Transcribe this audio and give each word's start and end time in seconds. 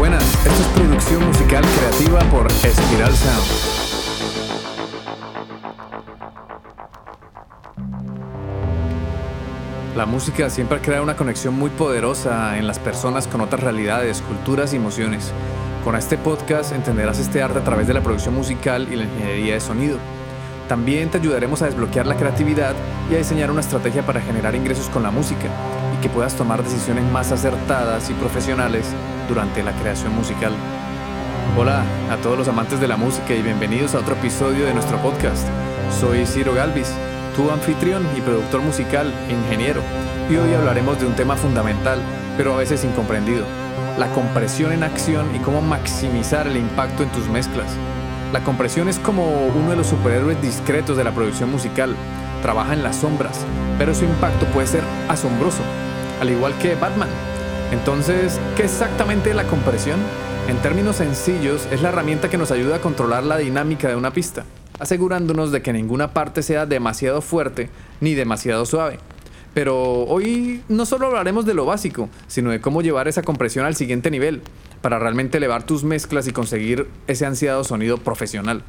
buenas. 0.00 0.24
Esto 0.46 0.62
es 0.62 0.68
producción 0.68 1.26
musical 1.26 1.62
creativa 1.62 2.20
por 2.30 2.46
Espiral 2.46 3.14
Sound. 3.14 3.44
La 9.94 10.06
música 10.06 10.48
siempre 10.48 10.80
crea 10.80 11.02
una 11.02 11.16
conexión 11.16 11.52
muy 11.52 11.68
poderosa 11.68 12.56
en 12.56 12.66
las 12.66 12.78
personas 12.78 13.26
con 13.26 13.42
otras 13.42 13.62
realidades, 13.62 14.22
culturas 14.22 14.72
y 14.72 14.76
emociones. 14.76 15.32
Con 15.84 15.94
este 15.94 16.16
podcast 16.16 16.72
entenderás 16.72 17.18
este 17.18 17.42
arte 17.42 17.58
a 17.58 17.64
través 17.64 17.86
de 17.86 17.92
la 17.92 18.02
producción 18.02 18.34
musical 18.34 18.88
y 18.90 18.96
la 18.96 19.04
ingeniería 19.04 19.52
de 19.54 19.60
sonido. 19.60 19.98
También 20.66 21.10
te 21.10 21.18
ayudaremos 21.18 21.60
a 21.60 21.66
desbloquear 21.66 22.06
la 22.06 22.16
creatividad 22.16 22.74
y 23.10 23.16
a 23.16 23.18
diseñar 23.18 23.50
una 23.50 23.60
estrategia 23.60 24.06
para 24.06 24.22
generar 24.22 24.54
ingresos 24.54 24.88
con 24.88 25.02
la 25.02 25.10
música 25.10 25.50
que 26.00 26.08
puedas 26.08 26.34
tomar 26.34 26.62
decisiones 26.62 27.04
más 27.12 27.32
acertadas 27.32 28.10
y 28.10 28.14
profesionales 28.14 28.86
durante 29.28 29.62
la 29.62 29.72
creación 29.72 30.14
musical. 30.14 30.52
Hola 31.58 31.82
a 32.10 32.16
todos 32.16 32.38
los 32.38 32.48
amantes 32.48 32.80
de 32.80 32.88
la 32.88 32.96
música 32.96 33.34
y 33.34 33.42
bienvenidos 33.42 33.94
a 33.94 33.98
otro 33.98 34.14
episodio 34.14 34.66
de 34.66 34.74
nuestro 34.74 34.98
podcast. 34.98 35.46
Soy 36.00 36.24
Ciro 36.26 36.54
Galvis 36.54 36.92
tu 37.34 37.50
anfitrión 37.50 38.06
y 38.16 38.20
productor 38.20 38.60
musical 38.60 39.12
e 39.28 39.32
ingeniero, 39.32 39.82
y 40.28 40.36
hoy 40.36 40.52
hablaremos 40.52 40.98
de 41.00 41.06
un 41.06 41.14
tema 41.14 41.36
fundamental, 41.36 41.98
pero 42.36 42.54
a 42.54 42.58
veces 42.58 42.84
incomprendido, 42.84 43.46
la 43.98 44.08
compresión 44.12 44.72
en 44.72 44.82
acción 44.82 45.34
y 45.34 45.38
cómo 45.38 45.60
maximizar 45.60 46.46
el 46.46 46.56
impacto 46.56 47.02
en 47.02 47.10
tus 47.10 47.28
mezclas. 47.28 47.68
La 48.32 48.44
compresión 48.44 48.88
es 48.88 48.98
como 48.98 49.26
uno 49.26 49.70
de 49.70 49.76
los 49.76 49.88
superhéroes 49.88 50.40
discretos 50.42 50.96
de 50.96 51.04
la 51.04 51.12
producción 51.12 51.50
musical, 51.50 51.96
trabaja 52.42 52.72
en 52.72 52.82
las 52.82 52.96
sombras, 52.96 53.44
pero 53.78 53.94
su 53.94 54.04
impacto 54.04 54.46
puede 54.46 54.66
ser 54.66 54.84
asombroso, 55.08 55.62
al 56.20 56.30
igual 56.30 56.56
que 56.58 56.74
Batman. 56.74 57.08
Entonces, 57.72 58.38
¿qué 58.56 58.64
exactamente 58.64 59.30
es 59.30 59.36
la 59.36 59.44
compresión? 59.44 59.98
En 60.48 60.56
términos 60.58 60.96
sencillos, 60.96 61.66
es 61.70 61.82
la 61.82 61.88
herramienta 61.88 62.28
que 62.28 62.38
nos 62.38 62.50
ayuda 62.50 62.76
a 62.76 62.80
controlar 62.80 63.24
la 63.24 63.38
dinámica 63.38 63.88
de 63.88 63.96
una 63.96 64.12
pista 64.12 64.44
asegurándonos 64.80 65.52
de 65.52 65.62
que 65.62 65.72
ninguna 65.72 66.12
parte 66.12 66.42
sea 66.42 66.66
demasiado 66.66 67.22
fuerte 67.22 67.70
ni 68.00 68.14
demasiado 68.14 68.66
suave. 68.66 68.98
Pero 69.54 69.76
hoy 70.04 70.64
no 70.68 70.86
solo 70.86 71.06
hablaremos 71.06 71.44
de 71.44 71.54
lo 71.54 71.66
básico, 71.66 72.08
sino 72.26 72.50
de 72.50 72.60
cómo 72.60 72.82
llevar 72.82 73.06
esa 73.06 73.22
compresión 73.22 73.66
al 73.66 73.76
siguiente 73.76 74.10
nivel, 74.10 74.42
para 74.80 74.98
realmente 74.98 75.38
elevar 75.38 75.64
tus 75.64 75.84
mezclas 75.84 76.26
y 76.26 76.32
conseguir 76.32 76.88
ese 77.06 77.26
ansiado 77.26 77.62
sonido 77.62 77.98
profesional. 77.98 78.62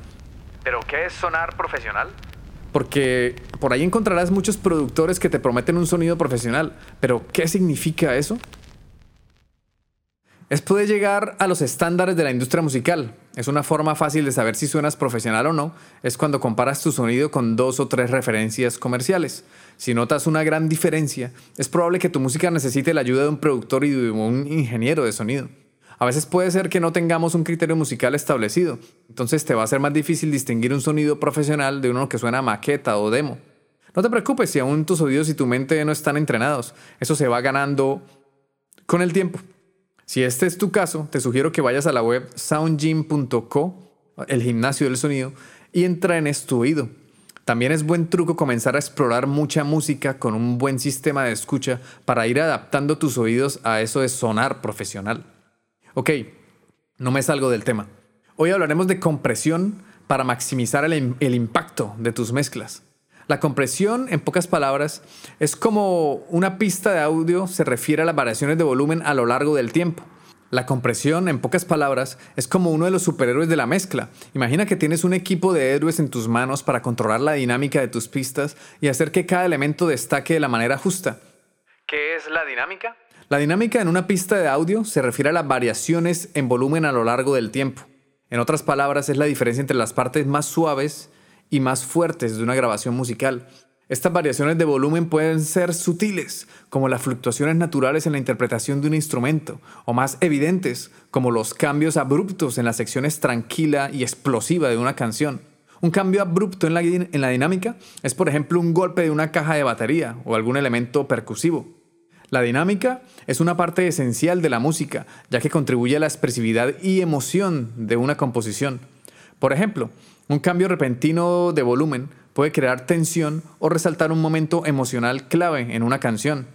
¿Pero 0.64 0.80
qué 0.82 1.06
es 1.06 1.14
sonar 1.14 1.56
profesional? 1.56 2.10
Porque 2.72 3.36
por 3.60 3.74
ahí 3.74 3.84
encontrarás 3.84 4.32
muchos 4.32 4.58
productores 4.58 5.20
que 5.20 5.30
te 5.30 5.40
prometen 5.40 5.78
un 5.78 5.88
sonido 5.88 6.18
profesional, 6.18 6.78
pero 7.00 7.26
¿qué 7.34 7.48
significa 7.48 8.16
eso? 8.16 8.38
Es 10.52 10.62
poder 10.62 10.86
llegar 10.86 11.38
a 11.40 11.48
los 11.48 11.62
estándares 11.62 12.18
de 12.18 12.26
la 12.26 12.32
industria 12.32 12.62
musical. 12.62 13.16
Es 13.38 13.48
una 13.48 13.64
forma 13.64 13.96
fácil 13.96 14.26
de 14.26 14.34
saber 14.34 14.58
si 14.58 14.68
suenas 14.68 14.98
profesional 14.98 15.48
o 15.48 15.54
no, 15.54 15.74
es 16.04 16.18
cuando 16.18 16.42
comparas 16.42 16.84
tu 16.84 16.92
sonido 16.92 17.32
con 17.32 17.56
dos 17.56 17.80
o 17.80 17.88
tres 17.88 18.12
referencias 18.12 18.78
comerciales. 18.78 19.46
Si 19.78 19.94
notas 19.94 20.28
una 20.28 20.44
gran 20.44 20.68
diferencia, 20.68 21.32
es 21.58 21.70
probable 21.70 22.00
que 22.00 22.10
tu 22.10 22.20
música 22.20 22.52
necesite 22.52 22.94
la 22.94 23.00
ayuda 23.00 23.24
de 23.24 23.30
un 23.30 23.38
productor 23.38 23.86
y 23.86 23.92
de 23.92 24.12
un 24.12 24.46
ingeniero 24.46 25.06
de 25.06 25.14
sonido. 25.14 25.48
A 26.02 26.06
veces 26.06 26.26
puede 26.26 26.50
ser 26.50 26.70
que 26.70 26.80
no 26.80 26.92
tengamos 26.92 27.36
un 27.36 27.44
criterio 27.44 27.76
musical 27.76 28.16
establecido, 28.16 28.80
entonces 29.08 29.46
te 29.46 29.54
va 29.54 29.62
a 29.62 29.68
ser 29.68 29.80
más 29.80 29.94
difícil 29.94 30.32
distinguir 30.32 30.74
un 30.74 30.82
sonido 30.82 31.20
profesional 31.20 31.80
de 31.80 31.92
uno 31.92 32.10
que 32.10 32.18
suena 32.18 32.42
maqueta 32.42 32.98
o 32.98 33.12
demo. 33.12 33.38
No 33.96 34.02
te 34.02 34.10
preocupes 34.10 34.50
si 34.50 34.58
aún 34.58 34.84
tus 34.84 35.00
oídos 35.02 35.30
y 35.30 35.36
tu 35.36 35.46
mente 35.46 35.86
no 35.86 35.92
están 35.92 36.18
entrenados, 36.18 36.74
eso 37.00 37.16
se 37.16 37.28
va 37.28 37.40
ganando 37.42 38.02
con 38.88 39.04
el 39.04 39.14
tiempo. 39.14 39.38
Si 40.06 40.24
este 40.24 40.48
es 40.48 40.58
tu 40.58 40.72
caso, 40.72 41.08
te 41.12 41.20
sugiero 41.20 41.52
que 41.52 41.62
vayas 41.62 41.86
a 41.86 41.92
la 41.92 42.02
web 42.02 42.28
soundgym.co, 42.34 43.76
el 44.28 44.42
gimnasio 44.42 44.88
del 44.88 44.98
sonido, 44.98 45.34
y 45.72 45.84
entrenes 45.84 46.48
tu 46.48 46.62
oído. 46.62 46.90
También 47.46 47.72
es 47.72 47.84
buen 47.84 48.10
truco 48.10 48.36
comenzar 48.36 48.76
a 48.76 48.80
explorar 48.80 49.28
mucha 49.28 49.64
música 49.64 50.18
con 50.18 50.34
un 50.34 50.58
buen 50.58 50.80
sistema 50.80 51.26
de 51.26 51.32
escucha 51.32 51.80
para 52.06 52.26
ir 52.26 52.42
adaptando 52.42 52.98
tus 52.98 53.20
oídos 53.20 53.60
a 53.64 53.82
eso 53.82 54.00
de 54.00 54.10
sonar 54.10 54.62
profesional. 54.62 55.31
Ok, 55.94 56.10
no 57.00 57.12
me 57.12 57.22
salgo 57.22 57.50
del 57.50 57.66
tema. 57.66 57.88
Hoy 58.38 58.52
hablaremos 58.52 58.88
de 58.88 59.00
compresión 59.00 59.84
para 60.08 60.24
maximizar 60.24 60.86
el, 60.86 61.16
impacto 61.20 61.96
de 61.98 62.14
tus 62.14 62.32
mezclas. 62.32 62.84
La 63.28 63.42
compresión, 63.42 64.08
en 64.10 64.22
pocas 64.22 64.48
palabras, 64.48 65.04
es 65.40 65.58
como 65.58 66.16
una 66.30 66.58
pista 66.58 66.94
de 66.94 67.02
audio 67.02 67.46
se 67.46 67.66
refiere 67.66 68.04
a 68.04 68.06
las 68.06 68.16
variaciones 68.16 68.58
de 68.58 68.64
volumen 68.64 69.02
a 69.06 69.14
lo 69.14 69.26
largo 69.26 69.54
del 69.54 69.74
tiempo. 69.74 70.04
La 70.50 70.66
compresión, 70.66 71.28
en 71.28 71.40
pocas 71.40 71.66
palabras, 71.66 72.18
es 72.38 72.48
como 72.48 72.72
uno 72.72 72.86
de 72.86 72.92
los 72.92 73.04
superhéroes 73.04 73.50
de 73.50 73.58
la 73.58 73.66
mezcla. 73.66 74.10
Imagina 74.34 74.66
que 74.66 74.78
tienes 74.78 75.04
un 75.04 75.14
equipo 75.14 75.52
de 75.52 75.72
héroes 75.72 76.00
en 76.00 76.10
tus 76.10 76.30
manos 76.30 76.64
para 76.64 76.82
controlar 76.82 77.20
la 77.20 77.34
dinámica 77.34 77.82
de 77.82 77.90
tus 77.90 78.08
pistas 78.08 78.56
y 78.80 78.88
hacer 78.88 79.12
que 79.12 79.26
cada 79.26 79.46
elemento 79.46 79.88
destaque 79.88 80.36
de 80.36 80.40
la 80.40 80.48
manera 80.48 80.78
justa. 80.78 81.20
¿Qué 81.86 82.16
es 82.16 82.30
la 82.30 82.46
dinámica? 82.46 82.96
La 83.32 83.38
dinámica 83.38 83.82
en 83.82 83.88
una 83.88 84.08
pista 84.08 84.36
de 84.36 84.50
audio 84.50 84.84
se 84.84 85.02
refiere 85.02 85.30
a 85.30 85.32
las 85.32 85.48
variaciones 85.48 86.28
en 86.34 86.50
volumen 86.50 86.84
a 86.84 86.92
lo 86.92 87.06
largo 87.06 87.34
del 87.34 87.50
tiempo. 87.50 87.84
En 88.30 88.42
otras 88.42 88.62
palabras, 88.62 89.08
es 89.08 89.16
la 89.16 89.24
diferencia 89.24 89.62
entre 89.62 89.78
las 89.78 89.94
partes 89.94 90.28
más 90.28 90.46
suaves 90.46 91.10
y 91.50 91.62
más 91.62 91.86
fuertes 91.86 92.36
de 92.36 92.44
una 92.44 92.56
grabación 92.56 92.94
musical. 92.94 93.48
Estas 93.88 94.12
variaciones 94.12 94.58
de 94.58 94.66
volumen 94.66 95.08
pueden 95.08 95.40
ser 95.40 95.74
sutiles, 95.74 96.50
como 96.68 96.90
las 96.90 97.04
fluctuaciones 97.04 97.56
naturales 97.56 98.06
en 98.06 98.12
la 98.12 98.18
interpretación 98.18 98.82
de 98.82 98.90
un 98.90 98.96
instrumento, 98.96 99.62
o 99.86 99.94
más 99.94 100.18
evidentes, 100.20 100.92
como 101.10 101.32
los 101.32 101.54
cambios 101.54 101.96
abruptos 101.96 102.58
en 102.58 102.66
las 102.66 102.76
secciones 102.76 103.22
tranquila 103.22 103.90
y 103.94 104.04
explosiva 104.04 104.68
de 104.68 104.76
una 104.76 104.98
canción. 104.98 105.40
Un 105.80 105.92
cambio 105.92 106.22
abrupto 106.22 106.68
en 106.68 106.74
la, 106.74 107.30
dinámica 107.30 107.78
es, 108.04 108.14
por 108.14 108.28
ejemplo, 108.28 108.60
un 108.60 108.74
golpe 108.74 109.04
de 109.04 109.10
una 109.10 109.32
caja 109.32 109.56
de 109.56 109.64
batería 109.64 110.18
o 110.26 110.36
algún 110.36 110.58
elemento 110.58 111.08
percusivo. 111.08 111.81
La 112.32 112.42
dinámica 112.42 113.02
es 113.28 113.42
una 113.42 113.58
parte 113.58 113.86
esencial 113.90 114.42
de 114.42 114.50
la 114.50 114.60
música, 114.60 115.06
ya 115.30 115.42
que 115.42 115.50
contribuye 115.50 115.98
a 115.98 116.00
la 116.00 116.08
expresividad 116.08 116.74
y 116.82 117.02
emoción 117.02 117.74
de 117.76 117.98
una 117.98 118.16
composición. 118.16 118.80
Por 119.38 119.52
ejemplo, 119.52 119.90
un 120.30 120.40
cambio 120.40 120.70
repentino 120.70 121.52
de 121.52 121.62
volumen 121.62 122.08
puede 122.32 122.54
crear 122.54 122.86
tensión 122.86 123.44
o 123.60 123.68
resaltar 123.68 124.14
un 124.14 124.22
momento 124.22 124.66
emocional 124.66 125.28
clave 125.28 125.76
en 125.76 125.84
una 125.84 126.00
canción. 126.00 126.48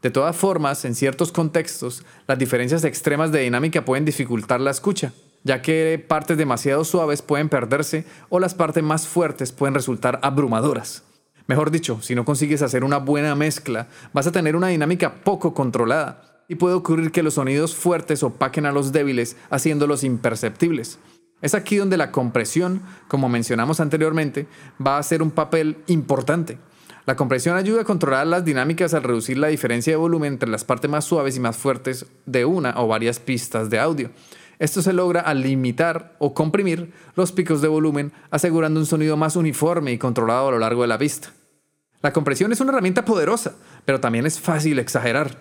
De 0.00 0.10
todas 0.10 0.34
formas, 0.34 0.86
en 0.86 0.94
ciertos 0.94 1.30
contextos, 1.30 2.06
las 2.26 2.38
diferencias 2.38 2.84
extremas 2.84 3.30
de 3.30 3.40
dinámica 3.40 3.84
pueden 3.84 4.06
dificultar 4.06 4.62
la 4.62 4.70
escucha, 4.70 5.12
ya 5.44 5.60
que 5.60 6.02
partes 6.08 6.38
demasiado 6.38 6.84
suaves 6.84 7.20
pueden 7.20 7.50
perderse 7.50 8.06
o 8.30 8.40
las 8.40 8.54
partes 8.54 8.82
más 8.82 9.06
fuertes 9.06 9.52
pueden 9.52 9.74
resultar 9.74 10.20
abrumadoras. 10.22 11.02
Mejor 11.48 11.70
dicho, 11.70 12.02
si 12.02 12.14
no 12.14 12.26
consigues 12.26 12.60
hacer 12.60 12.84
una 12.84 12.98
buena 12.98 13.34
mezcla, 13.34 13.88
vas 14.12 14.26
a 14.26 14.32
tener 14.32 14.54
una 14.54 14.68
dinámica 14.68 15.14
poco 15.24 15.54
controlada 15.54 16.44
y 16.46 16.56
puede 16.56 16.74
ocurrir 16.74 17.10
que 17.10 17.22
los 17.22 17.34
sonidos 17.34 17.74
fuertes 17.74 18.22
opaquen 18.22 18.66
a 18.66 18.72
los 18.72 18.92
débiles 18.92 19.34
haciéndolos 19.48 20.04
imperceptibles. 20.04 20.98
Es 21.40 21.54
aquí 21.54 21.76
donde 21.76 21.96
la 21.96 22.12
compresión, 22.12 22.82
como 23.08 23.30
mencionamos 23.30 23.80
anteriormente, 23.80 24.46
va 24.84 24.98
a 24.98 25.02
ser 25.02 25.22
un 25.22 25.30
papel 25.30 25.78
importante. 25.86 26.58
La 27.06 27.16
compresión 27.16 27.56
ayuda 27.56 27.80
a 27.80 27.84
controlar 27.84 28.26
las 28.26 28.44
dinámicas 28.44 28.92
al 28.92 29.04
reducir 29.04 29.38
la 29.38 29.48
diferencia 29.48 29.94
de 29.94 29.96
volumen 29.96 30.34
entre 30.34 30.50
las 30.50 30.64
partes 30.64 30.90
más 30.90 31.06
suaves 31.06 31.38
y 31.38 31.40
más 31.40 31.56
fuertes 31.56 32.04
de 32.26 32.44
una 32.44 32.74
o 32.76 32.88
varias 32.88 33.20
pistas 33.20 33.70
de 33.70 33.78
audio. 33.78 34.10
Esto 34.58 34.82
se 34.82 34.92
logra 34.92 35.20
al 35.20 35.42
limitar 35.42 36.16
o 36.18 36.34
comprimir 36.34 36.92
los 37.14 37.32
picos 37.32 37.62
de 37.62 37.68
volumen, 37.68 38.12
asegurando 38.30 38.80
un 38.80 38.86
sonido 38.86 39.16
más 39.16 39.36
uniforme 39.36 39.92
y 39.92 39.98
controlado 39.98 40.48
a 40.48 40.50
lo 40.50 40.58
largo 40.58 40.82
de 40.82 40.88
la 40.88 40.98
pista. 40.98 41.32
La 42.02 42.12
compresión 42.12 42.52
es 42.52 42.60
una 42.60 42.72
herramienta 42.72 43.04
poderosa, 43.04 43.54
pero 43.84 44.00
también 44.00 44.26
es 44.26 44.40
fácil 44.40 44.78
exagerar. 44.78 45.36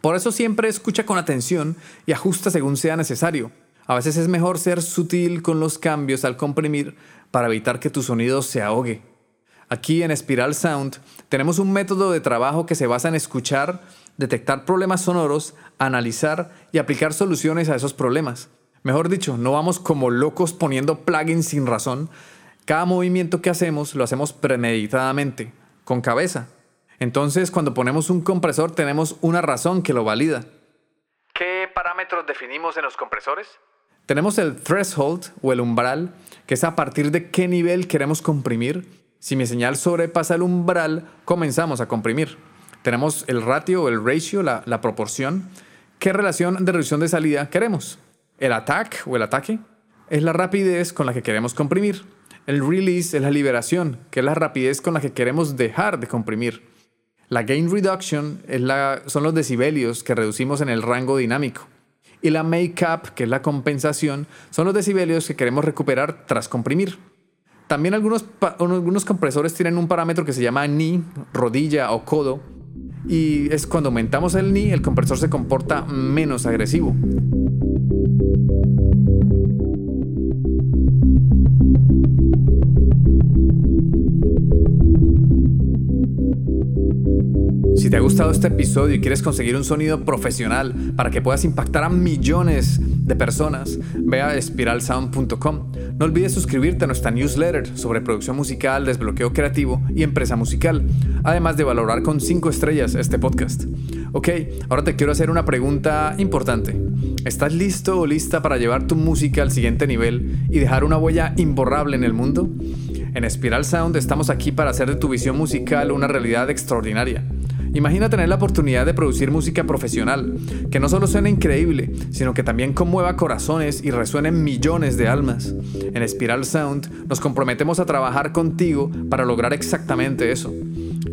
Por 0.00 0.16
eso 0.16 0.32
siempre 0.32 0.68
escucha 0.68 1.04
con 1.04 1.18
atención 1.18 1.76
y 2.06 2.12
ajusta 2.12 2.50
según 2.50 2.76
sea 2.76 2.96
necesario. 2.96 3.50
A 3.86 3.94
veces 3.94 4.16
es 4.16 4.28
mejor 4.28 4.58
ser 4.58 4.82
sutil 4.82 5.42
con 5.42 5.58
los 5.58 5.78
cambios 5.78 6.24
al 6.24 6.36
comprimir 6.36 6.96
para 7.30 7.48
evitar 7.48 7.80
que 7.80 7.90
tu 7.90 8.02
sonido 8.02 8.42
se 8.42 8.62
ahogue. 8.62 9.02
Aquí 9.68 10.02
en 10.02 10.16
Spiral 10.16 10.54
Sound 10.54 10.98
tenemos 11.28 11.58
un 11.58 11.72
método 11.72 12.12
de 12.12 12.20
trabajo 12.20 12.66
que 12.66 12.74
se 12.74 12.86
basa 12.86 13.08
en 13.08 13.14
escuchar, 13.14 13.82
detectar 14.16 14.64
problemas 14.64 15.02
sonoros, 15.02 15.54
analizar 15.78 16.52
y 16.72 16.78
aplicar 16.78 17.12
soluciones 17.12 17.68
a 17.68 17.76
esos 17.76 17.94
problemas. 17.94 18.50
Mejor 18.82 19.08
dicho, 19.08 19.36
no 19.36 19.52
vamos 19.52 19.78
como 19.78 20.10
locos 20.10 20.52
poniendo 20.52 21.00
plugins 21.00 21.48
sin 21.48 21.66
razón. 21.66 22.08
Cada 22.64 22.84
movimiento 22.84 23.42
que 23.42 23.50
hacemos 23.50 23.94
lo 23.94 24.04
hacemos 24.04 24.32
premeditadamente, 24.32 25.52
con 25.84 26.00
cabeza. 26.00 26.48
Entonces, 26.98 27.50
cuando 27.50 27.74
ponemos 27.74 28.10
un 28.10 28.20
compresor 28.20 28.70
tenemos 28.72 29.16
una 29.20 29.40
razón 29.42 29.82
que 29.82 29.92
lo 29.92 30.04
valida. 30.04 30.44
¿Qué 31.34 31.68
parámetros 31.74 32.26
definimos 32.26 32.76
en 32.76 32.84
los 32.84 32.96
compresores? 32.96 33.48
Tenemos 34.06 34.38
el 34.38 34.56
threshold 34.56 35.32
o 35.40 35.52
el 35.52 35.60
umbral, 35.60 36.14
que 36.46 36.54
es 36.54 36.64
a 36.64 36.74
partir 36.74 37.10
de 37.10 37.30
qué 37.30 37.48
nivel 37.48 37.86
queremos 37.86 38.22
comprimir. 38.22 38.86
Si 39.18 39.36
mi 39.36 39.46
señal 39.46 39.76
sobrepasa 39.76 40.34
el 40.34 40.42
umbral, 40.42 41.08
comenzamos 41.24 41.80
a 41.80 41.88
comprimir. 41.88 42.36
Tenemos 42.82 43.24
el 43.28 43.42
ratio 43.42 43.88
el 43.88 44.04
ratio, 44.04 44.42
la, 44.42 44.62
la 44.66 44.80
proporción, 44.80 45.50
¿Qué 46.00 46.14
relación 46.14 46.64
de 46.64 46.72
reducción 46.72 47.00
de 47.00 47.08
salida 47.08 47.50
queremos? 47.50 47.98
¿El 48.38 48.54
attack 48.54 49.02
o 49.06 49.16
el 49.16 49.22
ataque? 49.22 49.58
Es 50.08 50.22
la 50.22 50.32
rapidez 50.32 50.94
con 50.94 51.04
la 51.04 51.12
que 51.12 51.22
queremos 51.22 51.52
comprimir. 51.52 52.06
El 52.46 52.66
release 52.66 53.14
es 53.14 53.22
la 53.22 53.30
liberación, 53.30 53.98
que 54.10 54.20
es 54.20 54.24
la 54.24 54.32
rapidez 54.32 54.80
con 54.80 54.94
la 54.94 55.02
que 55.02 55.12
queremos 55.12 55.58
dejar 55.58 56.00
de 56.00 56.06
comprimir. 56.06 56.62
La 57.28 57.42
gain 57.42 57.70
reduction 57.70 58.40
es 58.48 58.62
la, 58.62 59.02
son 59.04 59.24
los 59.24 59.34
decibelios 59.34 60.02
que 60.02 60.14
reducimos 60.14 60.62
en 60.62 60.70
el 60.70 60.80
rango 60.80 61.18
dinámico. 61.18 61.68
Y 62.22 62.30
la 62.30 62.44
make 62.44 62.82
up, 62.82 63.12
que 63.14 63.24
es 63.24 63.28
la 63.28 63.42
compensación, 63.42 64.26
son 64.48 64.64
los 64.64 64.72
decibelios 64.72 65.26
que 65.26 65.36
queremos 65.36 65.66
recuperar 65.66 66.24
tras 66.24 66.48
comprimir. 66.48 66.96
También 67.66 67.92
algunos, 67.92 68.24
algunos 68.58 69.04
compresores 69.04 69.52
tienen 69.52 69.76
un 69.76 69.86
parámetro 69.86 70.24
que 70.24 70.32
se 70.32 70.42
llama 70.42 70.66
knee, 70.66 71.02
rodilla 71.34 71.92
o 71.92 72.06
codo, 72.06 72.40
y 73.10 73.52
es 73.52 73.66
cuando 73.66 73.88
aumentamos 73.88 74.36
el 74.36 74.52
knee, 74.52 74.72
el 74.72 74.82
compresor 74.82 75.18
se 75.18 75.28
comporta 75.28 75.82
menos 75.82 76.46
agresivo. 76.46 76.94
Si 87.76 87.88
te 87.88 87.96
ha 87.96 88.00
gustado 88.00 88.30
este 88.30 88.48
episodio 88.48 88.94
y 88.94 89.00
quieres 89.00 89.22
conseguir 89.22 89.56
un 89.56 89.64
sonido 89.64 90.04
profesional 90.04 90.74
para 90.96 91.10
que 91.10 91.22
puedas 91.22 91.44
impactar 91.44 91.84
a 91.84 91.88
millones 91.88 92.78
de 93.06 93.16
personas, 93.16 93.78
ve 93.94 94.20
a 94.20 94.36
espiralsound.com. 94.36 95.72
No 95.98 96.04
olvides 96.04 96.34
suscribirte 96.34 96.84
a 96.84 96.86
nuestra 96.86 97.10
newsletter 97.10 97.66
sobre 97.78 98.02
producción 98.02 98.36
musical, 98.36 98.84
desbloqueo 98.84 99.32
creativo 99.32 99.82
y 99.94 100.02
empresa 100.02 100.36
musical, 100.36 100.86
además 101.24 101.56
de 101.56 101.64
valorar 101.64 102.02
con 102.02 102.20
5 102.20 102.50
estrellas 102.50 102.94
este 102.94 103.18
podcast. 103.18 103.64
Ok, 104.12 104.28
ahora 104.68 104.82
te 104.82 104.96
quiero 104.96 105.12
hacer 105.12 105.30
una 105.30 105.44
pregunta 105.44 106.16
importante. 106.18 106.76
¿Estás 107.24 107.54
listo 107.54 108.00
o 108.00 108.06
lista 108.06 108.42
para 108.42 108.56
llevar 108.56 108.88
tu 108.88 108.96
música 108.96 109.42
al 109.42 109.52
siguiente 109.52 109.86
nivel 109.86 110.46
y 110.50 110.58
dejar 110.58 110.82
una 110.82 110.98
huella 110.98 111.32
imborrable 111.36 111.96
en 111.96 112.02
el 112.02 112.12
mundo? 112.12 112.48
En 113.14 113.30
Spiral 113.30 113.64
Sound 113.64 113.96
estamos 113.96 114.28
aquí 114.28 114.50
para 114.50 114.70
hacer 114.70 114.88
de 114.88 114.96
tu 114.96 115.08
visión 115.08 115.36
musical 115.38 115.92
una 115.92 116.08
realidad 116.08 116.50
extraordinaria. 116.50 117.24
Imagina 117.72 118.10
tener 118.10 118.28
la 118.28 118.34
oportunidad 118.34 118.84
de 118.84 118.94
producir 118.94 119.30
música 119.30 119.62
profesional, 119.62 120.36
que 120.72 120.80
no 120.80 120.88
solo 120.88 121.06
suene 121.06 121.30
increíble, 121.30 121.92
sino 122.10 122.34
que 122.34 122.42
también 122.42 122.72
conmueva 122.72 123.14
corazones 123.14 123.84
y 123.84 123.92
resuene 123.92 124.30
en 124.30 124.42
millones 124.42 124.96
de 124.96 125.06
almas. 125.06 125.54
En 125.94 126.08
Spiral 126.08 126.44
Sound 126.44 127.06
nos 127.08 127.20
comprometemos 127.20 127.78
a 127.78 127.86
trabajar 127.86 128.32
contigo 128.32 128.90
para 129.08 129.24
lograr 129.24 129.52
exactamente 129.52 130.32
eso. 130.32 130.52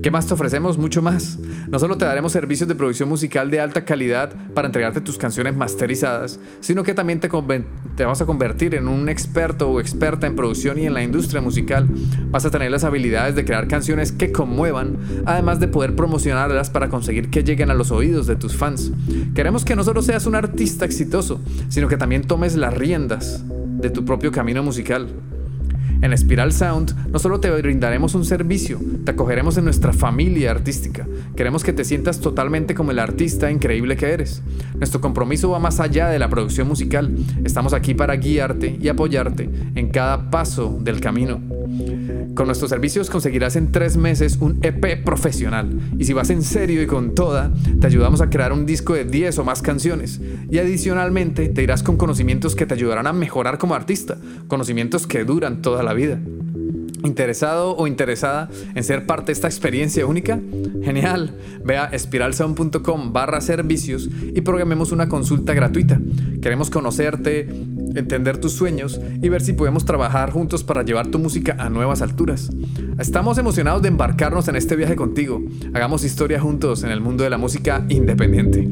¿Qué 0.03 0.11
más 0.11 0.27
te 0.27 0.33
ofrecemos? 0.35 0.77
Mucho 0.77 1.01
más. 1.01 1.39
No 1.69 1.79
solo 1.79 1.97
te 1.97 2.05
daremos 2.05 2.31
servicios 2.31 2.69
de 2.69 2.75
producción 2.75 3.09
musical 3.09 3.49
de 3.49 3.59
alta 3.59 3.83
calidad 3.83 4.31
para 4.53 4.67
entregarte 4.67 5.01
tus 5.01 5.17
canciones 5.17 5.55
masterizadas, 5.55 6.39
sino 6.59 6.83
que 6.83 6.93
también 6.93 7.19
te, 7.19 7.29
te 7.95 8.05
vas 8.05 8.21
a 8.21 8.25
convertir 8.25 8.75
en 8.75 8.87
un 8.87 9.09
experto 9.09 9.69
o 9.69 9.79
experta 9.79 10.27
en 10.27 10.35
producción 10.35 10.77
y 10.77 10.85
en 10.85 10.93
la 10.93 11.03
industria 11.03 11.41
musical. 11.41 11.87
Vas 12.29 12.45
a 12.45 12.51
tener 12.51 12.69
las 12.69 12.83
habilidades 12.83 13.35
de 13.35 13.43
crear 13.43 13.67
canciones 13.67 14.11
que 14.11 14.31
conmuevan, 14.31 14.97
además 15.25 15.59
de 15.59 15.67
poder 15.67 15.95
promocionarlas 15.95 16.69
para 16.69 16.89
conseguir 16.89 17.29
que 17.29 17.43
lleguen 17.43 17.71
a 17.71 17.73
los 17.73 17.91
oídos 17.91 18.27
de 18.27 18.35
tus 18.35 18.55
fans. 18.55 18.91
Queremos 19.33 19.65
que 19.65 19.75
no 19.75 19.83
solo 19.83 20.01
seas 20.03 20.27
un 20.27 20.35
artista 20.35 20.85
exitoso, 20.85 21.41
sino 21.69 21.87
que 21.87 21.97
también 21.97 22.23
tomes 22.23 22.55
las 22.55 22.73
riendas 22.73 23.43
de 23.47 23.89
tu 23.89 24.05
propio 24.05 24.31
camino 24.31 24.61
musical. 24.63 25.07
En 26.01 26.15
Spiral 26.17 26.53
Sound 26.53 27.07
no 27.09 27.19
solo 27.19 27.39
te 27.39 27.49
brindaremos 27.49 28.13
un 28.15 28.23
servicio, 28.23 28.79
te 29.03 29.11
acogeremos 29.11 29.57
en 29.57 29.65
nuestra 29.65 29.93
familia 29.93 30.51
artística. 30.51 31.07
Queremos 31.35 31.63
que 31.63 31.73
te 31.73 31.83
sientas 31.83 32.19
totalmente 32.19 32.75
como 32.75 32.91
el 32.91 32.99
artista 32.99 33.49
increíble 33.49 33.97
que 33.97 34.11
eres. 34.11 34.43
Nuestro 34.75 35.01
compromiso 35.01 35.49
va 35.49 35.59
más 35.59 35.79
allá 35.79 36.09
de 36.09 36.19
la 36.19 36.29
producción 36.29 36.67
musical. 36.67 37.15
Estamos 37.43 37.73
aquí 37.73 37.93
para 37.93 38.15
guiarte 38.15 38.77
y 38.79 38.87
apoyarte 38.89 39.49
en 39.75 39.89
cada 39.89 40.29
paso 40.29 40.77
del 40.81 41.01
camino. 41.01 41.41
Con 42.35 42.45
nuestros 42.45 42.69
servicios 42.69 43.09
conseguirás 43.09 43.55
en 43.55 43.71
tres 43.71 43.97
meses 43.97 44.37
un 44.39 44.59
EP 44.61 45.03
profesional. 45.03 45.69
Y 45.97 46.05
si 46.05 46.13
vas 46.13 46.29
en 46.29 46.43
serio 46.43 46.81
y 46.81 46.87
con 46.87 47.15
toda, 47.15 47.51
te 47.79 47.87
ayudamos 47.87 48.21
a 48.21 48.29
crear 48.29 48.53
un 48.53 48.65
disco 48.65 48.93
de 48.93 49.05
10 49.05 49.39
o 49.39 49.43
más 49.43 49.61
canciones. 49.61 50.21
Y 50.49 50.59
adicionalmente 50.59 51.49
te 51.49 51.63
irás 51.63 51.83
con 51.83 51.97
conocimientos 51.97 52.55
que 52.55 52.65
te 52.65 52.73
ayudarán 52.73 53.07
a 53.07 53.13
mejorar 53.13 53.57
como 53.57 53.75
artista. 53.75 54.17
Conocimientos 54.47 55.07
que 55.07 55.23
duran 55.23 55.61
toda 55.61 55.83
la 55.83 55.93
vida. 55.93 56.19
¿Interesado 57.03 57.75
o 57.75 57.87
interesada 57.87 58.49
en 58.75 58.83
ser 58.83 59.05
parte 59.05 59.27
de 59.27 59.33
esta 59.33 59.47
experiencia 59.47 60.05
única? 60.05 60.39
Genial. 60.83 61.31
Ve 61.63 61.77
a 61.77 61.85
espiralsound.com 61.85 63.13
barra 63.13 63.39
servicios 63.39 64.09
y 64.21 64.41
programemos 64.41 64.91
una 64.91 65.07
consulta 65.07 65.53
gratuita. 65.53 65.99
Queremos 66.41 66.69
conocerte, 66.69 67.47
entender 67.97 68.37
tus 68.37 68.53
sueños 68.53 68.99
y 69.21 69.29
ver 69.29 69.41
si 69.41 69.53
podemos 69.53 69.85
trabajar 69.85 70.31
juntos 70.31 70.63
para 70.63 70.83
llevar 70.83 71.07
tu 71.07 71.19
música 71.19 71.55
a 71.59 71.69
nuevas 71.69 72.01
alturas. 72.01 72.49
Estamos 72.99 73.37
emocionados 73.37 73.81
de 73.81 73.89
embarcarnos 73.89 74.47
en 74.47 74.55
este 74.55 74.75
viaje 74.75 74.95
contigo. 74.95 75.41
Hagamos 75.73 76.03
historia 76.03 76.39
juntos 76.39 76.83
en 76.83 76.91
el 76.91 77.01
mundo 77.01 77.23
de 77.23 77.29
la 77.29 77.37
música 77.37 77.85
independiente. 77.89 78.67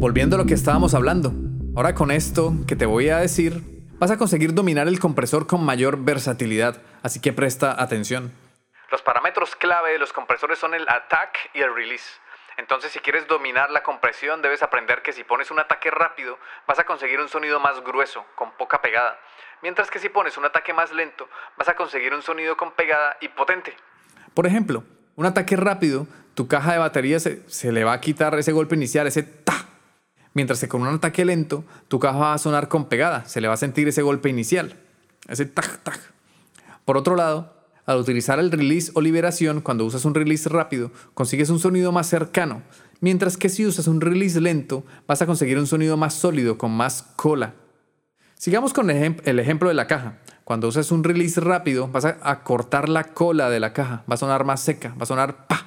Volviendo 0.00 0.36
a 0.36 0.38
lo 0.38 0.46
que 0.46 0.54
estábamos 0.54 0.94
hablando, 0.94 1.34
ahora 1.74 1.94
con 1.94 2.10
esto 2.10 2.54
que 2.66 2.76
te 2.76 2.86
voy 2.86 3.08
a 3.08 3.18
decir, 3.18 3.84
vas 3.98 4.10
a 4.10 4.16
conseguir 4.16 4.54
dominar 4.54 4.88
el 4.88 4.98
compresor 4.98 5.46
con 5.46 5.64
mayor 5.64 6.02
versatilidad, 6.04 6.80
así 7.02 7.20
que 7.20 7.32
presta 7.32 7.80
atención. 7.82 8.30
Parámetros 9.38 9.56
clave 9.56 9.92
de 9.92 9.98
los 9.98 10.12
compresores 10.12 10.58
son 10.58 10.74
el 10.74 10.88
attack 10.88 11.50
y 11.54 11.60
el 11.60 11.72
release. 11.72 12.04
Entonces, 12.56 12.90
si 12.90 12.98
quieres 12.98 13.28
dominar 13.28 13.70
la 13.70 13.84
compresión, 13.84 14.42
debes 14.42 14.64
aprender 14.64 15.00
que 15.02 15.12
si 15.12 15.22
pones 15.22 15.52
un 15.52 15.60
ataque 15.60 15.92
rápido, 15.92 16.38
vas 16.66 16.80
a 16.80 16.84
conseguir 16.84 17.20
un 17.20 17.28
sonido 17.28 17.60
más 17.60 17.80
grueso, 17.84 18.24
con 18.34 18.50
poca 18.56 18.82
pegada. 18.82 19.16
Mientras 19.62 19.90
que 19.90 20.00
si 20.00 20.08
pones 20.08 20.36
un 20.38 20.44
ataque 20.44 20.72
más 20.72 20.92
lento, 20.92 21.28
vas 21.56 21.68
a 21.68 21.76
conseguir 21.76 22.14
un 22.14 22.22
sonido 22.22 22.56
con 22.56 22.72
pegada 22.72 23.16
y 23.20 23.28
potente. 23.28 23.76
Por 24.34 24.46
ejemplo, 24.46 24.82
un 25.14 25.26
ataque 25.26 25.54
rápido, 25.56 26.08
tu 26.34 26.48
caja 26.48 26.72
de 26.72 26.78
batería 26.78 27.20
se, 27.20 27.48
se 27.48 27.70
le 27.70 27.84
va 27.84 27.92
a 27.92 28.00
quitar 28.00 28.36
ese 28.36 28.50
golpe 28.50 28.74
inicial, 28.74 29.06
ese 29.06 29.22
ta. 29.22 29.66
Mientras 30.34 30.60
que 30.60 30.68
con 30.68 30.82
un 30.82 30.94
ataque 30.94 31.24
lento, 31.24 31.62
tu 31.86 32.00
caja 32.00 32.18
va 32.18 32.34
a 32.34 32.38
sonar 32.38 32.66
con 32.66 32.88
pegada, 32.88 33.24
se 33.26 33.40
le 33.40 33.46
va 33.46 33.54
a 33.54 33.58
sentir 33.58 33.86
ese 33.86 34.02
golpe 34.02 34.28
inicial, 34.28 34.74
ese 35.28 35.46
tac, 35.46 35.78
tac. 35.84 36.00
Por 36.84 36.96
otro 36.96 37.14
lado, 37.14 37.57
al 37.88 37.96
utilizar 37.96 38.38
el 38.38 38.52
release 38.52 38.92
o 38.94 39.00
liberación, 39.00 39.62
cuando 39.62 39.86
usas 39.86 40.04
un 40.04 40.14
release 40.14 40.46
rápido, 40.50 40.92
consigues 41.14 41.48
un 41.48 41.58
sonido 41.58 41.90
más 41.90 42.06
cercano, 42.06 42.60
mientras 43.00 43.38
que 43.38 43.48
si 43.48 43.64
usas 43.64 43.88
un 43.88 44.02
release 44.02 44.38
lento, 44.42 44.84
vas 45.06 45.22
a 45.22 45.26
conseguir 45.26 45.58
un 45.58 45.66
sonido 45.66 45.96
más 45.96 46.12
sólido, 46.12 46.58
con 46.58 46.70
más 46.70 47.02
cola. 47.16 47.54
Sigamos 48.34 48.74
con 48.74 48.90
el 48.90 49.38
ejemplo 49.38 49.70
de 49.70 49.74
la 49.74 49.86
caja. 49.86 50.18
Cuando 50.44 50.68
usas 50.68 50.92
un 50.92 51.02
release 51.02 51.40
rápido, 51.40 51.88
vas 51.88 52.04
a 52.04 52.44
cortar 52.44 52.90
la 52.90 53.04
cola 53.04 53.48
de 53.48 53.58
la 53.58 53.72
caja, 53.72 54.04
va 54.08 54.14
a 54.14 54.18
sonar 54.18 54.44
más 54.44 54.60
seca, 54.60 54.90
va 54.90 55.04
a 55.04 55.06
sonar 55.06 55.46
pa. 55.46 55.66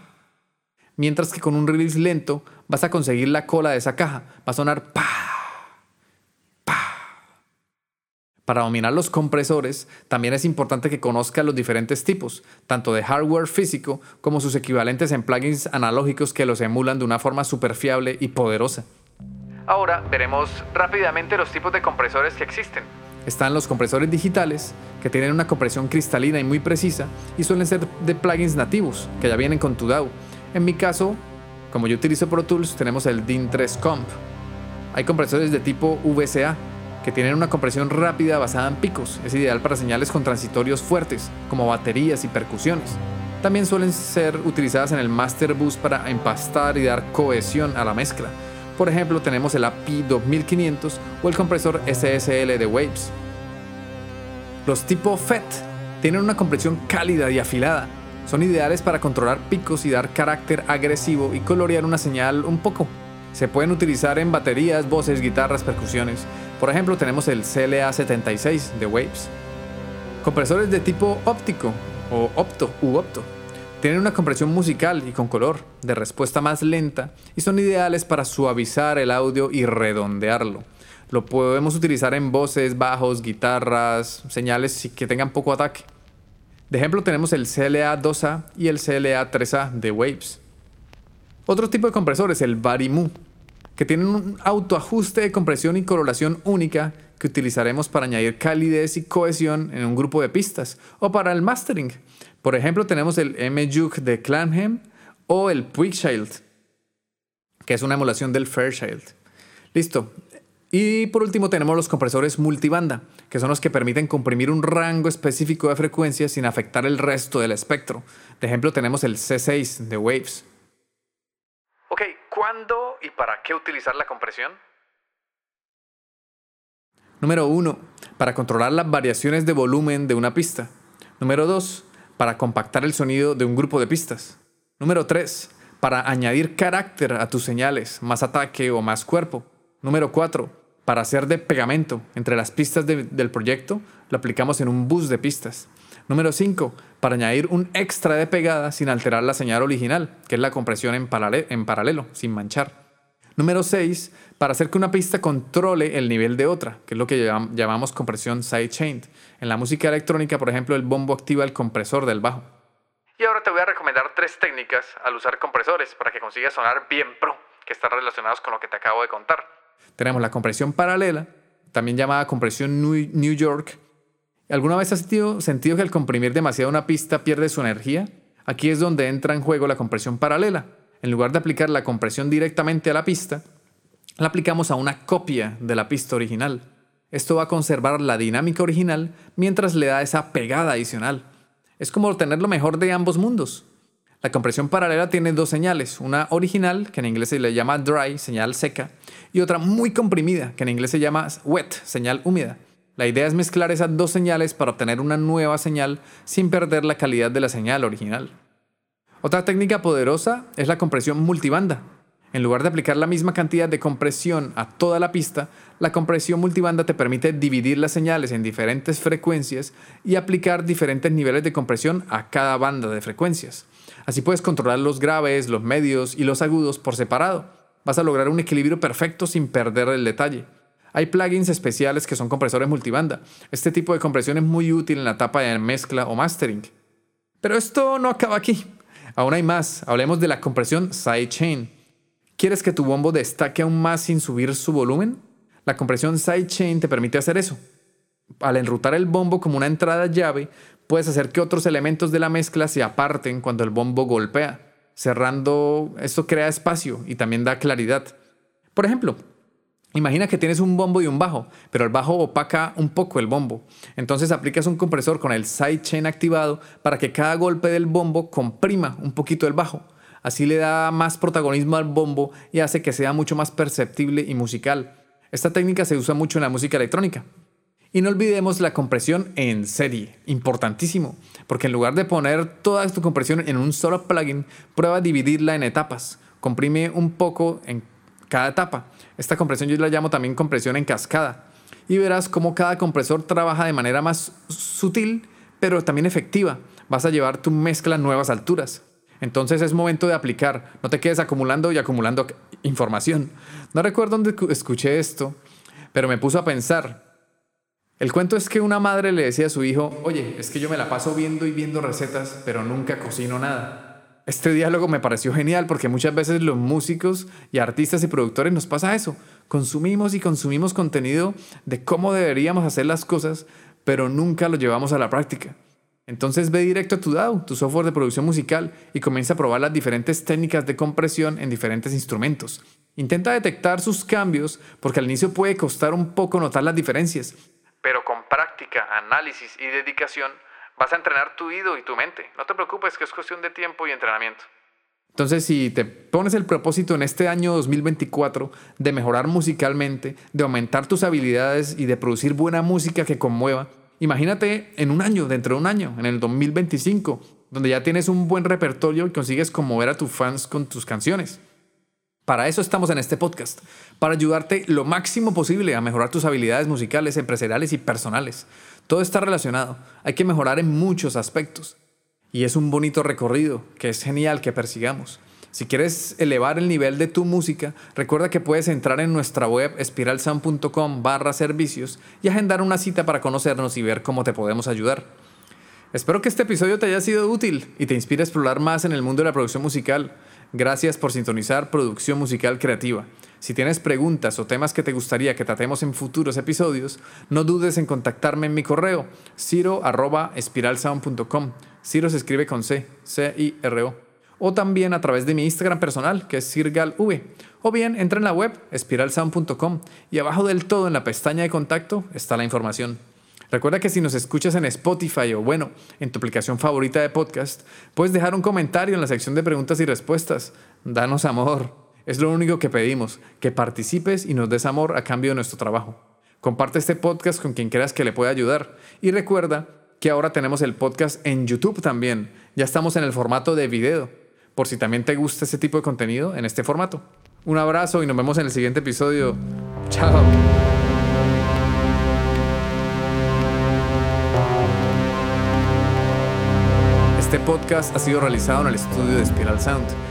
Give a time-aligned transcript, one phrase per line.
[0.98, 4.52] Mientras que con un release lento, vas a conseguir la cola de esa caja, va
[4.52, 5.31] a sonar pa.
[8.46, 13.48] Para dominar los compresores, también es importante que conozcas los diferentes tipos, tanto de hardware
[13.48, 18.18] físico como sus equivalentes en plugins analógicos que los emulan de una forma súper fiable
[18.20, 18.84] y poderosa.
[19.68, 22.84] Ahora veremos rápidamente los tipos de compresores que existen.
[23.28, 27.06] Están los compresores digitales, que tienen una compresión cristalina y muy precisa,
[27.38, 30.10] y suelen ser de plugins nativos, que ya vienen con tu DAW.
[30.56, 31.16] En mi caso,
[31.72, 34.08] como yo utilizo Pro Tools, tenemos el DIN 3 Comp.
[34.96, 36.58] Hay compresores de tipo VCA,
[37.04, 39.20] que tienen una compresión rápida basada en picos.
[39.26, 42.92] Es ideal para señales con transitorios fuertes, como baterías y percusiones.
[43.42, 47.94] También suelen ser utilizadas en el Master Boost para empastar y dar cohesión a la
[47.94, 48.28] mezcla.
[48.78, 53.12] Por ejemplo, tenemos el API 2500 o el compresor SSL de Waves.
[54.68, 55.44] Los tipo FET
[56.02, 57.88] tienen una compresión cálida y afilada.
[58.28, 62.88] Son ideales para controlar picos y dar carácter agresivo y colorear una señal un poco.
[63.34, 66.26] Se pueden utilizar en baterías, voces, guitarras, percusiones.
[66.62, 69.30] Por ejemplo, tenemos el CLA76 de Waves.
[70.24, 71.74] Compresores de tipo óptico
[72.12, 73.24] o opto u opto.
[73.82, 78.26] Tienen una compresión musical y con color de respuesta más lenta y son ideales para
[78.26, 80.64] suavizar el audio y redondearlo.
[81.10, 85.82] Lo podemos utilizar en voces, bajos, guitarras, señales que tengan poco ataque.
[86.70, 90.40] De ejemplo tenemos el CLA 2A y el CLA 3A de Waves.
[91.48, 93.10] Otro tipo de compresores, el Varimu,
[93.82, 99.06] que tienen un autoajuste de compresión y coloración única que utilizaremos para añadir calidez y
[99.06, 101.92] cohesión en un grupo de pistas o para el mastering.
[102.44, 104.84] Por ejemplo, tenemos el M-Juke de Clanham
[105.26, 106.30] o el Quickshield,
[107.66, 109.02] que es una emulación del Fairchild.
[109.74, 110.14] Listo.
[110.70, 115.10] Y por último tenemos los compresores multibanda, que son los que permiten comprimir un rango
[115.10, 118.04] específico de frecuencias sin afectar el resto del espectro.
[118.42, 120.46] De ejemplo tenemos el C6 de Waves.
[122.62, 124.52] ¿Cuándo y para qué utilizar la compresión?
[127.20, 127.78] Número 1.
[128.18, 130.70] Para controlar las variaciones de volumen de una pista.
[131.20, 131.86] Número 2.
[132.18, 134.40] Para compactar el sonido de un grupo de pistas.
[134.80, 135.52] Número 3.
[135.80, 139.44] Para añadir carácter a tus señales, más ataque o más cuerpo.
[139.82, 140.50] Número 4.
[140.86, 145.18] Para hacer de pegamento entre las pistas del proyecto, lo aplicamos en un bus de
[145.18, 145.68] pistas.
[146.08, 146.74] Número 5.
[147.00, 150.96] Para añadir un extra de pegada sin alterar la señal original, que es la compresión
[150.96, 151.10] en,
[151.50, 152.82] en paralelo, sin manchar.
[153.36, 154.12] Número 6.
[154.38, 157.92] Para hacer que una pista controle el nivel de otra, que es lo que llamamos
[157.92, 159.02] compresión sidechain.
[159.40, 162.44] En la música electrónica, por ejemplo, el bombo activa el compresor del bajo.
[163.18, 166.88] Y ahora te voy a recomendar tres técnicas al usar compresores para que consigas sonar
[166.90, 169.46] bien pro, que están relacionados con lo que te acabo de contar.
[169.96, 171.28] Tenemos la compresión paralela,
[171.72, 173.78] también llamada compresión New York,
[174.52, 178.10] ¿Alguna vez has sentido, que al comprimir demasiado una pista pierde su energía?
[178.46, 180.66] Aquí es donde entra en juego la compresión paralela.
[181.02, 183.44] En lugar de aplicar la compresión directamente a la pista,
[184.18, 186.64] la aplicamos a una copia de la pista original.
[187.12, 191.24] Esto va a conservar la dinámica original mientras le da esa pegada adicional.
[191.80, 193.64] Es como tener lo mejor de ambos mundos.
[194.22, 198.18] La compresión paralela tiene dos señales, una original, que en inglés se le llama dry,
[198.18, 198.92] señal seca,
[199.32, 202.58] y otra muy comprimida, que en inglés se llama wet, señal húmeda.
[202.98, 206.98] La idea es mezclar esas dos señales para obtener una nueva señal sin perder la
[206.98, 208.32] calidad de la señal original.
[209.22, 211.84] Otra técnica poderosa es la compresión multibanda.
[212.34, 216.40] En lugar de aplicar la misma cantidad de compresión a toda la pista, la compresión
[216.40, 219.74] multibanda te permite dividir las señales en diferentes frecuencias
[220.06, 223.66] y aplicar diferentes niveles de compresión a cada banda de frecuencias.
[224.06, 227.46] Así puedes controlar los graves, los medios y los agudos por separado.
[227.84, 230.46] Vas a lograr un equilibrio perfecto sin perder el detalle.
[230.94, 233.22] Hay plugins especiales que son compresores multibanda.
[233.52, 236.64] Este tipo de compresión es muy útil en la etapa de mezcla o mastering.
[237.40, 238.66] Pero esto no acaba aquí.
[239.16, 239.84] Aún hay más.
[239.88, 241.70] Hablemos de la compresión sidechain.
[242.38, 245.18] ¿Quieres que tu bombo destaque aún más sin subir su volumen?
[245.66, 247.58] La compresión sidechain te permite hacer eso.
[248.40, 250.50] Al enrutar el bombo como una entrada llave,
[250.88, 254.60] puedes hacer que otros elementos de la mezcla se aparten cuando el bombo golpea.
[254.94, 258.04] Cerrando, esto crea espacio y también da claridad.
[258.74, 259.16] Por ejemplo,
[259.94, 263.28] Imagina que tienes un bombo y un bajo, pero el bajo opaca un poco el
[263.28, 263.66] bombo.
[263.98, 268.98] Entonces aplicas un compresor con el sidechain activado para que cada golpe del bombo comprima
[269.02, 269.84] un poquito el bajo.
[270.24, 274.34] Así le da más protagonismo al bombo y hace que sea mucho más perceptible y
[274.34, 274.96] musical.
[275.32, 277.26] Esta técnica se usa mucho en la música electrónica.
[277.94, 281.18] Y no olvidemos la compresión en serie, importantísimo,
[281.48, 284.46] porque en lugar de poner toda tu compresión en un solo plugin,
[284.76, 286.18] prueba a dividirla en etapas.
[286.40, 287.84] Comprime un poco en
[288.32, 288.86] cada etapa.
[289.18, 291.44] Esta compresión yo la llamo también compresión en cascada.
[291.90, 295.28] Y verás cómo cada compresor trabaja de manera más sutil,
[295.60, 296.60] pero también efectiva.
[296.88, 298.84] Vas a llevar tu mezcla a nuevas alturas.
[299.20, 300.72] Entonces es momento de aplicar.
[300.82, 302.26] No te quedes acumulando y acumulando
[302.64, 303.32] información.
[303.74, 305.36] No recuerdo dónde escuché esto,
[305.92, 307.20] pero me puso a pensar.
[308.00, 310.70] El cuento es que una madre le decía a su hijo, oye, es que yo
[310.70, 313.91] me la paso viendo y viendo recetas, pero nunca cocino nada
[314.26, 318.68] este diálogo me pareció genial porque muchas veces los músicos y artistas y productores nos
[318.68, 319.16] pasa eso.
[319.48, 321.34] Consumimos y consumimos contenido
[321.66, 323.48] de cómo deberíamos hacer las cosas,
[323.84, 325.56] pero nunca lo llevamos a la práctica.
[326.08, 329.62] Entonces ve directo a tu DAW, tu software de producción musical, y comienza a probar
[329.62, 332.64] las diferentes técnicas de compresión en diferentes instrumentos.
[332.96, 337.36] Intenta detectar sus cambios porque al inicio puede costar un poco notar las diferencias.
[337.82, 340.32] Pero con práctica, análisis y dedicación,
[340.82, 342.24] Vas a entrenar tu oído y tu mente.
[342.40, 344.44] No te preocupes que es cuestión de tiempo y entrenamiento.
[345.10, 350.88] Entonces, si te pones el propósito en este año 2024 de mejorar musicalmente, de aumentar
[350.88, 353.68] tus habilidades y de producir buena música que conmueva,
[354.00, 357.22] imagínate en un año, dentro de un año, en el 2025,
[357.52, 361.40] donde ya tienes un buen repertorio y consigues conmover a tus fans con tus canciones.
[362.26, 363.62] Para eso estamos en este podcast,
[364.00, 368.48] para ayudarte lo máximo posible a mejorar tus habilidades musicales, empresariales y personales.
[368.92, 369.78] Todo está relacionado.
[370.04, 371.78] Hay que mejorar en muchos aspectos.
[372.34, 375.22] Y es un bonito recorrido que es genial que persigamos.
[375.52, 379.74] Si quieres elevar el nivel de tu música, recuerda que puedes entrar en nuestra web
[379.78, 385.06] espiralsound.com barra servicios y agendar una cita para conocernos y ver cómo te podemos ayudar.
[385.94, 388.92] Espero que este episodio te haya sido útil y te inspire a explorar más en
[388.92, 390.12] el mundo de la producción musical.
[390.52, 393.06] Gracias por sintonizar Producción Musical Creativa.
[393.42, 397.00] Si tienes preguntas o temas que te gustaría que tratemos en futuros episodios,
[397.32, 401.52] no dudes en contactarme en mi correo ciro.espiralsound.com.
[401.84, 403.96] Ciro se escribe con C, C-I-R-O.
[404.38, 406.94] O también a través de mi Instagram personal, que es cirgalv.
[407.64, 409.80] O bien entra en la web espiralsound.com
[410.12, 413.00] y abajo del todo en la pestaña de contacto está la información.
[413.50, 417.62] Recuerda que si nos escuchas en Spotify o bueno, en tu aplicación favorita de podcast,
[417.96, 420.54] puedes dejar un comentario en la sección de preguntas y respuestas.
[420.84, 421.81] Danos amor.
[422.06, 425.58] Es lo único que pedimos, que participes y nos des amor a cambio de nuestro
[425.58, 425.96] trabajo.
[426.40, 428.78] Comparte este podcast con quien creas que le pueda ayudar.
[429.02, 429.68] Y recuerda
[430.00, 432.32] que ahora tenemos el podcast en YouTube también.
[432.56, 434.10] Ya estamos en el formato de video,
[434.56, 437.04] por si también te gusta este tipo de contenido en este formato.
[437.46, 439.36] Un abrazo y nos vemos en el siguiente episodio.
[439.90, 440.24] Chao.
[447.20, 450.11] Este podcast ha sido realizado en el estudio de Spiral Sound.